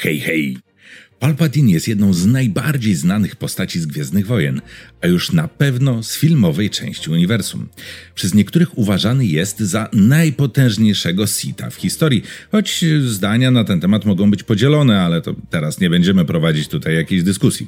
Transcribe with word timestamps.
Hey, 0.00 0.18
hey. 0.18 0.56
Palpatine 1.18 1.72
jest 1.72 1.88
jedną 1.88 2.12
z 2.12 2.26
najbardziej 2.26 2.94
znanych 2.94 3.36
postaci 3.36 3.80
z 3.80 3.86
Gwiezdnych 3.86 4.26
Wojen, 4.26 4.60
a 5.00 5.06
już 5.06 5.32
na 5.32 5.48
pewno 5.48 6.02
z 6.02 6.16
filmowej 6.16 6.70
części 6.70 7.10
uniwersum. 7.10 7.68
Przez 8.14 8.34
niektórych 8.34 8.78
uważany 8.78 9.26
jest 9.26 9.60
za 9.60 9.88
najpotężniejszego 9.92 11.26
Sita 11.26 11.70
w 11.70 11.74
historii, 11.74 12.22
choć 12.52 12.84
zdania 13.06 13.50
na 13.50 13.64
ten 13.64 13.80
temat 13.80 14.04
mogą 14.04 14.30
być 14.30 14.42
podzielone, 14.42 15.00
ale 15.00 15.22
to 15.22 15.34
teraz 15.50 15.80
nie 15.80 15.90
będziemy 15.90 16.24
prowadzić 16.24 16.68
tutaj 16.68 16.94
jakiejś 16.94 17.22
dyskusji. 17.22 17.66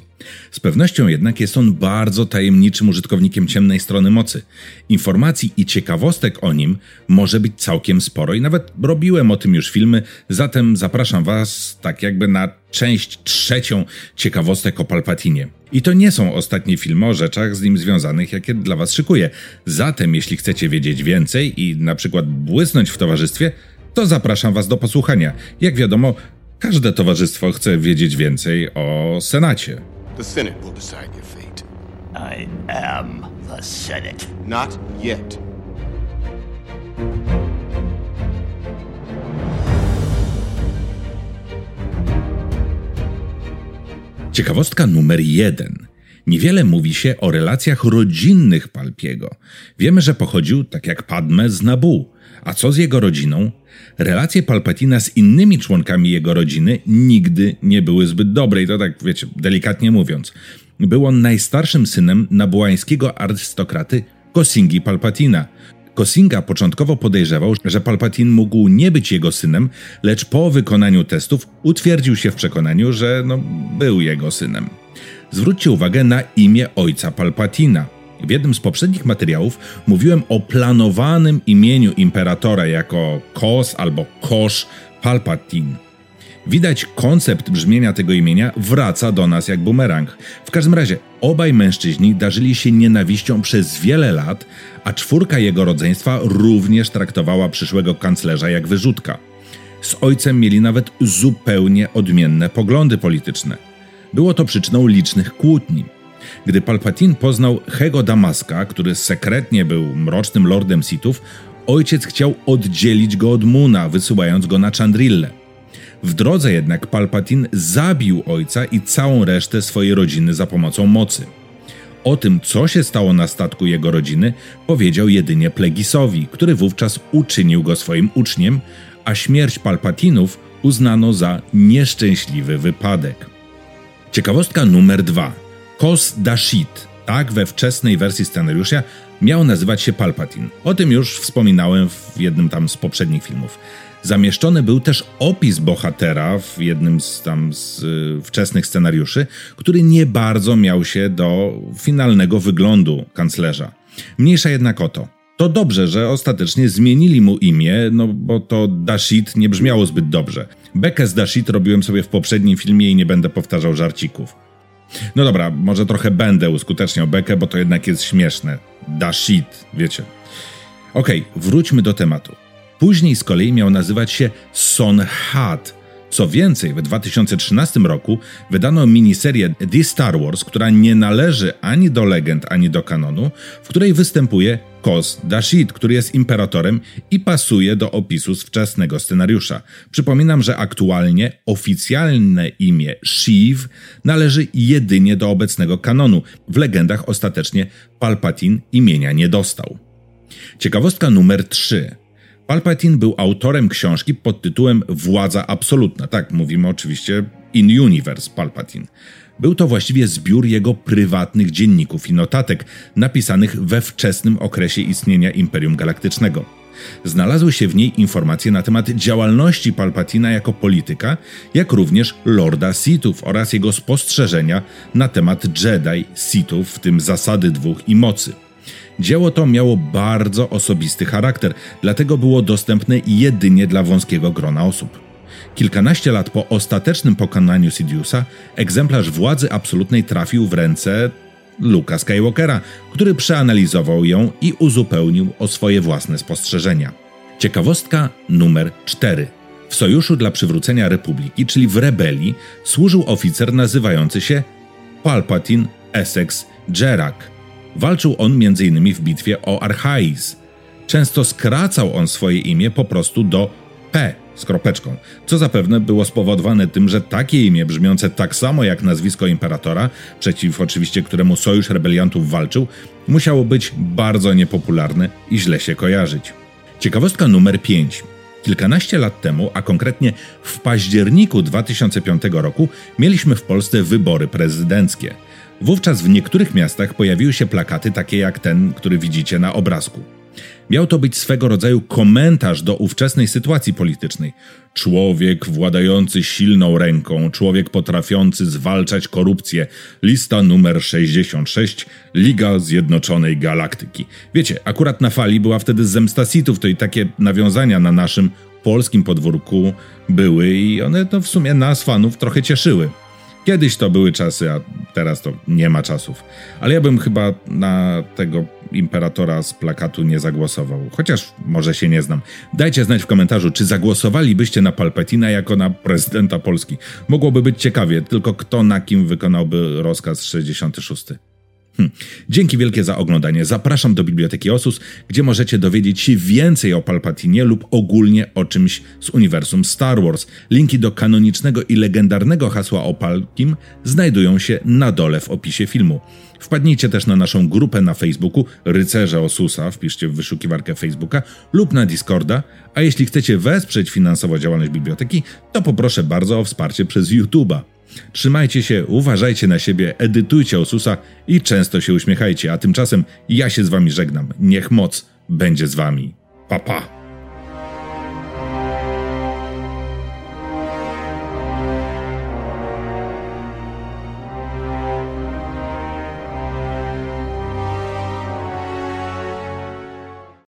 Z 0.51 0.59
pewnością 0.59 1.07
jednak 1.07 1.39
jest 1.39 1.57
on 1.57 1.73
bardzo 1.73 2.25
tajemniczym 2.25 2.89
użytkownikiem 2.89 3.47
ciemnej 3.47 3.79
strony 3.79 4.11
mocy. 4.11 4.41
Informacji 4.89 5.53
i 5.57 5.65
ciekawostek 5.65 6.43
o 6.43 6.53
nim 6.53 6.77
może 7.07 7.39
być 7.39 7.53
całkiem 7.55 8.01
sporo 8.01 8.33
i 8.33 8.41
nawet 8.41 8.71
robiłem 8.83 9.31
o 9.31 9.37
tym 9.37 9.55
już 9.55 9.71
filmy, 9.71 10.03
zatem 10.29 10.77
zapraszam 10.77 11.23
Was 11.23 11.79
tak 11.81 12.03
jakby 12.03 12.27
na 12.27 12.60
część 12.71 13.19
trzecią 13.23 13.85
ciekawostek 14.15 14.79
o 14.79 14.85
Palpatinie. 14.85 15.47
I 15.71 15.81
to 15.81 15.93
nie 15.93 16.11
są 16.11 16.33
ostatnie 16.33 16.77
filmy 16.77 17.05
o 17.05 17.13
rzeczach 17.13 17.55
z 17.55 17.61
nim 17.61 17.77
związanych, 17.77 18.33
jakie 18.33 18.53
dla 18.53 18.75
Was 18.75 18.93
szykuję. 18.93 19.29
Zatem, 19.65 20.15
jeśli 20.15 20.37
chcecie 20.37 20.69
wiedzieć 20.69 21.03
więcej 21.03 21.61
i 21.61 21.75
na 21.75 21.95
przykład 21.95 22.27
błysnąć 22.27 22.89
w 22.89 22.97
towarzystwie, 22.97 23.51
to 23.93 24.05
zapraszam 24.05 24.53
Was 24.53 24.67
do 24.67 24.77
posłuchania. 24.77 25.33
Jak 25.61 25.75
wiadomo, 25.75 26.15
każde 26.59 26.93
towarzystwo 26.93 27.51
chce 27.51 27.77
wiedzieć 27.77 28.15
więcej 28.15 28.73
o 28.73 29.17
Senacie. 29.21 29.81
The 30.17 30.23
Senate 30.23 30.55
will 30.61 30.73
decide 30.73 31.09
your 31.15 31.25
fate. 31.25 31.63
I 32.13 32.47
am 32.67 33.25
the 33.47 33.63
Senate. 33.63 34.25
Not 34.47 34.79
yet. 35.03 35.50
Ciekawostka 44.31 44.87
numer 44.87 45.19
jeden. 45.19 45.87
Niewiele 46.27 46.63
mówi 46.63 46.93
się 46.93 47.15
o 47.17 47.31
relacjach 47.31 47.83
rodzinnych 47.83 48.67
Palpiego. 48.67 49.29
Wiemy, 49.79 50.01
że 50.01 50.13
pochodził, 50.13 50.63
tak 50.63 50.87
jak 50.87 51.03
Padme, 51.03 51.49
z 51.49 51.61
Nabu. 51.61 52.09
A 52.43 52.53
co 52.53 52.71
z 52.71 52.77
jego 52.77 52.99
rodziną? 52.99 53.51
Relacje 53.97 54.43
Palpatina 54.43 54.99
z 54.99 55.17
innymi 55.17 55.59
członkami 55.59 56.11
jego 56.11 56.33
rodziny 56.33 56.79
nigdy 56.87 57.55
nie 57.63 57.81
były 57.81 58.07
zbyt 58.07 58.33
dobre 58.33 58.61
i 58.61 58.67
to 58.67 58.77
tak, 58.77 59.03
wiecie, 59.03 59.27
delikatnie 59.35 59.91
mówiąc. 59.91 60.33
Był 60.79 61.05
on 61.05 61.21
najstarszym 61.21 61.87
synem 61.87 62.27
nabułańskiego 62.31 63.17
arystokraty 63.17 64.03
Kosingi 64.33 64.81
Palpatina. 64.81 65.47
Kosinga 65.93 66.41
początkowo 66.41 66.95
podejrzewał, 66.95 67.53
że 67.65 67.81
Palpatine 67.81 68.31
mógł 68.31 68.67
nie 68.67 68.91
być 68.91 69.11
jego 69.11 69.31
synem, 69.31 69.69
lecz 70.03 70.25
po 70.25 70.51
wykonaniu 70.51 71.03
testów 71.03 71.47
utwierdził 71.63 72.15
się 72.15 72.31
w 72.31 72.35
przekonaniu, 72.35 72.93
że 72.93 73.23
no, 73.25 73.39
był 73.77 74.01
jego 74.01 74.31
synem. 74.31 74.69
Zwróćcie 75.31 75.71
uwagę 75.71 76.03
na 76.03 76.23
imię 76.35 76.67
ojca 76.75 77.11
Palpatina. 77.11 77.85
W 78.23 78.29
jednym 78.29 78.53
z 78.53 78.59
poprzednich 78.59 79.05
materiałów 79.05 79.59
mówiłem 79.87 80.23
o 80.29 80.39
planowanym 80.39 81.41
imieniu 81.47 81.91
imperatora 81.91 82.65
jako 82.65 83.21
Kos 83.33 83.75
albo 83.77 84.05
Kosz 84.21 84.67
Palpatine. 85.01 85.90
Widać, 86.51 86.85
koncept 86.95 87.49
brzmienia 87.49 87.93
tego 87.93 88.13
imienia 88.13 88.51
wraca 88.57 89.11
do 89.11 89.27
nas 89.27 89.47
jak 89.47 89.59
bumerang. 89.59 90.17
W 90.45 90.51
każdym 90.51 90.73
razie, 90.73 90.97
obaj 91.21 91.53
mężczyźni 91.53 92.15
darzyli 92.15 92.55
się 92.55 92.71
nienawiścią 92.71 93.41
przez 93.41 93.79
wiele 93.79 94.11
lat, 94.11 94.45
a 94.83 94.93
czwórka 94.93 95.39
jego 95.39 95.65
rodzeństwa 95.65 96.19
również 96.23 96.89
traktowała 96.89 97.49
przyszłego 97.49 97.95
kanclerza 97.95 98.49
jak 98.49 98.67
wyrzutka. 98.67 99.17
Z 99.81 99.95
ojcem 100.01 100.39
mieli 100.39 100.61
nawet 100.61 100.91
zupełnie 101.01 101.93
odmienne 101.93 102.49
poglądy 102.49 102.97
polityczne. 102.97 103.57
Było 104.13 104.33
to 104.33 104.45
przyczyną 104.45 104.87
licznych 104.87 105.33
kłótni. 105.33 105.85
Gdy 106.45 106.61
Palpatine 106.61 107.15
poznał 107.15 107.59
Hego 107.67 108.03
Damaska, 108.03 108.65
który 108.65 108.95
sekretnie 108.95 109.65
był 109.65 109.95
mrocznym 109.95 110.47
lordem 110.47 110.83
Sithów, 110.83 111.21
ojciec 111.67 112.05
chciał 112.05 112.35
oddzielić 112.45 113.17
go 113.17 113.31
od 113.31 113.43
Muna, 113.43 113.89
wysyłając 113.89 114.45
go 114.45 114.59
na 114.59 114.71
Chandrillę. 114.71 115.40
W 116.03 116.13
drodze 116.13 116.53
jednak 116.53 116.87
Palpatine 116.87 117.47
zabił 117.53 118.23
ojca 118.25 118.65
i 118.65 118.81
całą 118.81 119.25
resztę 119.25 119.61
swojej 119.61 119.95
rodziny 119.95 120.33
za 120.33 120.47
pomocą 120.47 120.85
mocy. 120.85 121.25
O 122.03 122.17
tym, 122.17 122.39
co 122.43 122.67
się 122.67 122.83
stało 122.83 123.13
na 123.13 123.27
statku 123.27 123.65
jego 123.65 123.91
rodziny, 123.91 124.33
powiedział 124.67 125.09
jedynie 125.09 125.49
Plegisowi, 125.49 126.27
który 126.31 126.55
wówczas 126.55 126.99
uczynił 127.11 127.63
go 127.63 127.75
swoim 127.75 128.09
uczniem, 128.13 128.59
a 129.05 129.15
śmierć 129.15 129.59
Palpatinów 129.59 130.39
uznano 130.61 131.13
za 131.13 131.41
nieszczęśliwy 131.53 132.57
wypadek. 132.57 133.25
Ciekawostka 134.11 134.65
numer 134.65 135.03
dwa. 135.03 135.33
Kos 135.77 136.13
Dashit, 136.17 136.87
tak 137.05 137.33
we 137.33 137.45
wczesnej 137.45 137.97
wersji 137.97 138.25
scenariusza 138.25 138.83
miał 139.21 139.43
nazywać 139.43 139.81
się 139.81 139.93
Palpatine. 139.93 140.47
O 140.63 140.73
tym 140.73 140.91
już 140.91 141.19
wspominałem 141.19 141.89
w 141.89 142.13
jednym 142.19 142.49
tam 142.49 142.69
z 142.69 142.77
poprzednich 142.77 143.23
filmów. 143.23 143.59
Zamieszczony 144.03 144.63
był 144.63 144.79
też 144.79 145.03
opis 145.19 145.59
bohatera 145.59 146.39
w 146.39 146.59
jednym 146.59 147.01
z 147.01 147.21
tam 147.21 147.53
z 147.53 147.83
y, 147.83 148.21
wczesnych 148.23 148.65
scenariuszy, 148.65 149.27
który 149.55 149.83
nie 149.83 150.05
bardzo 150.05 150.55
miał 150.55 150.85
się 150.85 151.09
do 151.09 151.53
finalnego 151.77 152.39
wyglądu 152.39 153.05
kanclerza. 153.13 153.71
Mniejsza 154.17 154.49
jednak 154.49 154.81
o 154.81 154.89
to. 154.89 155.07
To 155.37 155.49
dobrze, 155.49 155.87
że 155.87 156.09
ostatecznie 156.09 156.69
zmienili 156.69 157.21
mu 157.21 157.37
imię, 157.37 157.89
no 157.91 158.07
bo 158.07 158.39
to 158.39 158.67
Dashit 158.67 159.35
nie 159.35 159.49
brzmiało 159.49 159.85
zbyt 159.85 160.09
dobrze. 160.09 160.47
Bekę 160.75 161.07
z 161.07 161.13
Dashit 161.13 161.49
robiłem 161.49 161.83
sobie 161.83 162.03
w 162.03 162.07
poprzednim 162.07 162.57
filmie 162.57 162.91
i 162.91 162.95
nie 162.95 163.05
będę 163.05 163.29
powtarzał 163.29 163.75
żarcików. 163.75 164.35
No 165.15 165.23
dobra, 165.23 165.51
może 165.51 165.85
trochę 165.85 166.11
będę 166.11 166.49
uskuteczniał 166.49 167.07
bekę, 167.07 167.37
bo 167.37 167.47
to 167.47 167.57
jednak 167.57 167.87
jest 167.87 168.03
śmieszne. 168.03 168.57
Dashit, 168.87 169.65
wiecie. 169.73 170.03
Okej, 170.93 171.21
okay, 171.21 171.41
wróćmy 171.41 171.81
do 171.81 171.93
tematu. 171.93 172.35
Później 172.79 173.15
z 173.15 173.23
kolei 173.23 173.53
miał 173.53 173.69
nazywać 173.69 174.11
się 174.11 174.29
Son 174.53 175.01
Hat. 175.01 175.81
Co 176.09 176.27
więcej, 176.27 176.73
w 176.73 176.81
2013 176.81 177.79
roku 177.79 178.19
wydano 178.51 178.87
miniserię 178.87 179.53
The 179.71 179.83
Star 179.83 180.19
Wars, 180.19 180.43
która 180.43 180.69
nie 180.69 180.95
należy 180.95 181.53
ani 181.61 181.91
do 181.91 182.05
legend, 182.05 182.45
ani 182.49 182.69
do 182.69 182.83
kanonu, 182.83 183.31
w 183.63 183.67
której 183.67 183.93
występuje 183.93 184.59
Kos 184.81 185.21
Dashid, 185.23 185.73
który 185.73 185.93
jest 185.93 186.15
imperatorem 186.15 186.79
i 187.11 187.19
pasuje 187.19 187.75
do 187.75 187.91
opisu 187.91 188.35
z 188.35 188.43
wczesnego 188.43 188.99
scenariusza. 188.99 189.61
Przypominam, 189.91 190.41
że 190.41 190.57
aktualnie 190.57 191.31
oficjalne 191.45 192.47
imię 192.47 192.95
Shiv 193.05 193.67
należy 194.05 194.47
jedynie 194.53 195.17
do 195.17 195.29
obecnego 195.29 195.77
kanonu. 195.77 196.21
W 196.47 196.57
legendach 196.57 197.09
ostatecznie 197.09 197.67
Palpatine 197.99 198.59
imienia 198.71 199.11
nie 199.11 199.29
dostał. 199.29 199.77
Ciekawostka 200.59 201.09
numer 201.09 201.47
3. 201.47 201.95
Palpatine 202.47 202.97
był 202.97 203.15
autorem 203.17 203.69
książki 203.69 204.15
pod 204.15 204.41
tytułem 204.41 204.83
Władza 204.89 205.47
Absolutna. 205.47 206.07
Tak, 206.07 206.31
mówimy 206.31 206.67
oczywiście 206.67 207.23
In 207.53 207.81
Universe 207.81 208.29
Palpatine. 208.35 208.87
Był 209.39 209.55
to 209.55 209.67
właściwie 209.67 210.07
zbiór 210.07 210.45
jego 210.45 210.73
prywatnych 210.73 211.51
dzienników 211.51 212.09
i 212.09 212.13
notatek, 212.13 212.65
napisanych 212.95 213.65
we 213.65 213.81
wczesnym 213.81 214.37
okresie 214.37 214.81
istnienia 214.81 215.31
Imperium 215.31 215.75
Galaktycznego. 215.75 216.45
Znalazły 217.05 217.51
się 217.51 217.67
w 217.67 217.75
niej 217.75 218.01
informacje 218.01 218.51
na 218.51 218.63
temat 218.63 218.89
działalności 218.89 219.73
Palpatina 219.73 220.31
jako 220.31 220.53
polityka, 220.53 221.17
jak 221.53 221.73
również 221.73 222.15
Lorda 222.25 222.73
Sithów 222.73 223.23
oraz 223.23 223.53
jego 223.53 223.71
spostrzeżenia 223.71 224.61
na 224.95 225.07
temat 225.07 225.63
Jedi, 225.63 226.05
Sithów, 226.15 226.69
w 226.69 226.79
tym 226.79 226.99
zasady 226.99 227.51
dwóch 227.51 227.89
i 227.89 227.95
mocy. 227.95 228.33
Dzieło 228.99 229.31
to 229.31 229.45
miało 229.45 229.77
bardzo 229.77 230.49
osobisty 230.49 231.05
charakter, 231.05 231.53
dlatego 231.81 232.17
było 232.17 232.41
dostępne 232.41 233.01
jedynie 233.07 233.67
dla 233.67 233.83
wąskiego 233.83 234.31
grona 234.31 234.65
osób. 234.65 235.10
Kilkanaście 235.55 236.11
lat 236.11 236.29
po 236.29 236.49
ostatecznym 236.49 237.15
pokonaniu 237.15 237.71
Sidiousa, 237.71 238.25
egzemplarz 238.55 239.09
władzy 239.09 239.51
absolutnej 239.51 240.03
trafił 240.03 240.47
w 240.47 240.53
ręce 240.53 241.09
Luka 241.59 241.99
Skywalkera, 241.99 242.61
który 242.93 243.15
przeanalizował 243.15 244.05
ją 244.05 244.31
i 244.41 244.53
uzupełnił 244.59 245.33
o 245.39 245.47
swoje 245.47 245.81
własne 245.81 246.17
spostrzeżenia. 246.17 246.91
Ciekawostka 247.39 248.09
numer 248.29 248.71
4. 248.85 249.27
W 249.69 249.75
Sojuszu 249.75 250.15
dla 250.15 250.31
Przywrócenia 250.31 250.89
Republiki, 250.89 251.45
czyli 251.45 251.67
w 251.67 251.77
rebelii, 251.77 252.35
służył 252.63 253.03
oficer 253.07 253.53
nazywający 253.53 254.21
się 254.21 254.43
Palpatine 255.03 255.67
Essex 255.93 256.45
Jerak. 256.79 257.31
Walczył 257.75 258.15
on 258.17 258.31
m.in. 258.31 258.93
w 258.93 259.01
bitwie 259.01 259.41
o 259.41 259.63
Archais. 259.63 260.35
Często 260.87 261.23
skracał 261.23 261.95
on 261.95 262.07
swoje 262.07 262.39
imię 262.39 262.71
po 262.71 262.85
prostu 262.85 263.23
do 263.23 263.49
P 263.91 264.15
z 264.35 264.45
kropeczką, 264.45 264.95
co 265.25 265.37
zapewne 265.37 265.79
było 265.79 266.05
spowodowane 266.05 266.67
tym, 266.67 266.89
że 266.89 267.01
takie 267.01 267.45
imię 267.45 267.65
brzmiące 267.65 268.09
tak 268.09 268.35
samo 268.35 268.63
jak 268.63 268.83
nazwisko 268.83 269.27
imperatora, 269.27 269.89
przeciw 270.19 270.61
oczywiście 270.61 271.03
któremu 271.03 271.35
sojusz 271.35 271.69
rebeliantów 271.69 272.29
walczył, 272.29 272.67
musiało 273.07 273.45
być 273.45 273.73
bardzo 273.77 274.33
niepopularne 274.33 275.09
i 275.31 275.39
źle 275.39 275.59
się 275.59 275.75
kojarzyć. 275.75 276.33
Ciekawostka 276.79 277.27
numer 277.27 277.61
5. 277.61 278.03
Kilkanaście 278.43 278.97
lat 278.97 279.21
temu, 279.21 279.51
a 279.53 279.61
konkretnie 279.61 280.13
w 280.43 280.59
październiku 280.59 281.41
2005 281.41 282.23
roku, 282.31 282.69
mieliśmy 282.99 283.35
w 283.35 283.41
Polsce 283.41 283.83
wybory 283.83 284.27
prezydenckie. 284.27 285.13
Wówczas 285.61 286.01
w 286.01 286.09
niektórych 286.09 286.55
miastach 286.55 286.93
pojawiły 286.93 287.33
się 287.33 287.45
plakaty 287.45 287.91
takie 287.91 288.17
jak 288.17 288.39
ten, 288.39 288.73
który 288.73 288.97
widzicie 288.97 289.39
na 289.39 289.53
obrazku. 289.53 290.03
Miał 290.69 290.87
to 290.87 290.99
być 290.99 291.17
swego 291.17 291.47
rodzaju 291.47 291.81
komentarz 291.81 292.61
do 292.61 292.75
ówczesnej 292.75 293.27
sytuacji 293.27 293.73
politycznej. 293.73 294.33
Człowiek 294.73 295.45
władający 295.45 296.23
silną 296.23 296.77
ręką, 296.77 297.31
człowiek 297.31 297.69
potrafiący 297.69 298.45
zwalczać 298.45 299.07
korupcję. 299.07 299.67
Lista 300.03 300.43
numer 300.43 300.83
66, 300.83 301.85
Liga 302.15 302.59
Zjednoczonej 302.59 303.37
Galaktyki. 303.37 304.05
Wiecie, 304.33 304.59
akurat 304.63 305.01
na 305.01 305.09
fali 305.09 305.39
była 305.39 305.59
wtedy 305.59 305.85
zemsta 305.85 306.25
sitów, 306.25 306.59
to 306.59 306.67
i 306.67 306.75
takie 306.75 307.07
nawiązania 307.19 307.79
na 307.79 307.91
naszym 307.91 308.29
polskim 308.63 309.03
podwórku 309.03 309.73
były 310.09 310.49
i 310.49 310.81
one 310.81 311.05
to 311.05 311.21
w 311.21 311.27
sumie 311.27 311.53
nas 311.53 311.83
fanów 311.83 312.17
trochę 312.17 312.41
cieszyły. 312.41 312.89
Kiedyś 313.45 313.77
to 313.77 313.89
były 313.89 314.11
czasy, 314.11 314.51
a 314.51 314.59
teraz 314.93 315.21
to 315.21 315.33
nie 315.47 315.69
ma 315.69 315.83
czasów. 315.83 316.23
Ale 316.59 316.73
ja 316.73 316.81
bym 316.81 316.99
chyba 316.99 317.33
na 317.47 318.03
tego 318.15 318.45
imperatora 318.71 319.43
z 319.43 319.53
plakatu 319.53 320.03
nie 320.03 320.19
zagłosował. 320.19 320.89
Chociaż 320.91 321.33
może 321.45 321.73
się 321.73 321.89
nie 321.89 322.01
znam. 322.01 322.21
Dajcie 322.53 322.85
znać 322.85 323.03
w 323.03 323.05
komentarzu, 323.05 323.51
czy 323.51 323.65
zagłosowalibyście 323.65 324.61
na 324.61 324.71
Palpetina 324.71 325.29
jako 325.29 325.55
na 325.55 325.69
prezydenta 325.69 326.39
Polski. 326.39 326.77
Mogłoby 327.07 327.41
być 327.41 327.61
ciekawie, 327.61 328.01
tylko 328.01 328.33
kto 328.33 328.63
na 328.63 328.81
kim 328.81 329.07
wykonałby 329.07 329.81
rozkaz 329.81 330.23
66. 330.23 331.30
Hm. 331.77 331.89
Dzięki 332.29 332.57
wielkie 332.57 332.83
za 332.83 332.97
oglądanie. 332.97 333.45
Zapraszam 333.45 333.93
do 333.93 334.03
Biblioteki 334.03 334.49
Osus, 334.49 334.79
gdzie 335.07 335.23
możecie 335.23 335.57
dowiedzieć 335.57 335.99
się 335.99 336.15
więcej 336.15 336.73
o 336.73 336.81
Palpatinie 336.81 337.43
lub 337.43 337.67
ogólnie 337.71 338.33
o 338.35 338.45
czymś 338.45 338.81
z 338.99 339.09
uniwersum 339.09 339.65
Star 339.65 340.03
Wars. 340.03 340.27
Linki 340.51 340.79
do 340.79 340.91
kanonicznego 340.91 341.63
i 341.63 341.75
legendarnego 341.75 342.49
hasła 342.49 342.83
o 342.83 342.93
Palkim 342.93 343.55
znajdują 343.83 344.39
się 344.39 344.59
na 344.65 344.91
dole 344.91 345.19
w 345.19 345.29
opisie 345.29 345.67
filmu. 345.67 346.01
Wpadnijcie 346.39 346.89
też 346.89 347.07
na 347.07 347.15
naszą 347.15 347.49
grupę 347.49 347.81
na 347.81 347.93
Facebooku 347.93 348.45
Rycerze 348.65 349.21
Osusa, 349.21 349.71
wpiszcie 349.71 350.07
w 350.07 350.15
wyszukiwarkę 350.15 350.75
Facebooka 350.75 351.21
lub 351.53 351.73
na 351.73 351.85
Discorda, 351.85 352.43
a 352.75 352.81
jeśli 352.81 353.05
chcecie 353.05 353.37
wesprzeć 353.37 353.89
finansowo 353.89 354.39
działalność 354.39 354.71
biblioteki, 354.71 355.23
to 355.51 355.61
poproszę 355.61 356.03
bardzo 356.03 356.39
o 356.39 356.43
wsparcie 356.43 356.85
przez 356.85 357.09
YouTube'a. 357.09 357.70
Trzymajcie 358.11 358.63
się, 358.63 358.85
uważajcie 358.85 359.47
na 359.47 359.59
siebie, 359.59 359.97
edytujcie 359.97 360.59
Osusa 360.59 360.97
i 361.27 361.41
często 361.41 361.81
się 361.81 361.93
uśmiechajcie, 361.93 362.53
a 362.53 362.57
tymczasem 362.57 363.03
ja 363.29 363.49
się 363.49 363.63
z 363.63 363.69
wami 363.69 363.91
żegnam. 363.91 364.27
Niech 364.39 364.71
moc 364.71 365.05
będzie 365.29 365.67
z 365.67 365.75
wami. 365.75 366.13
Pa 366.49 366.59
pa! 366.59 367.00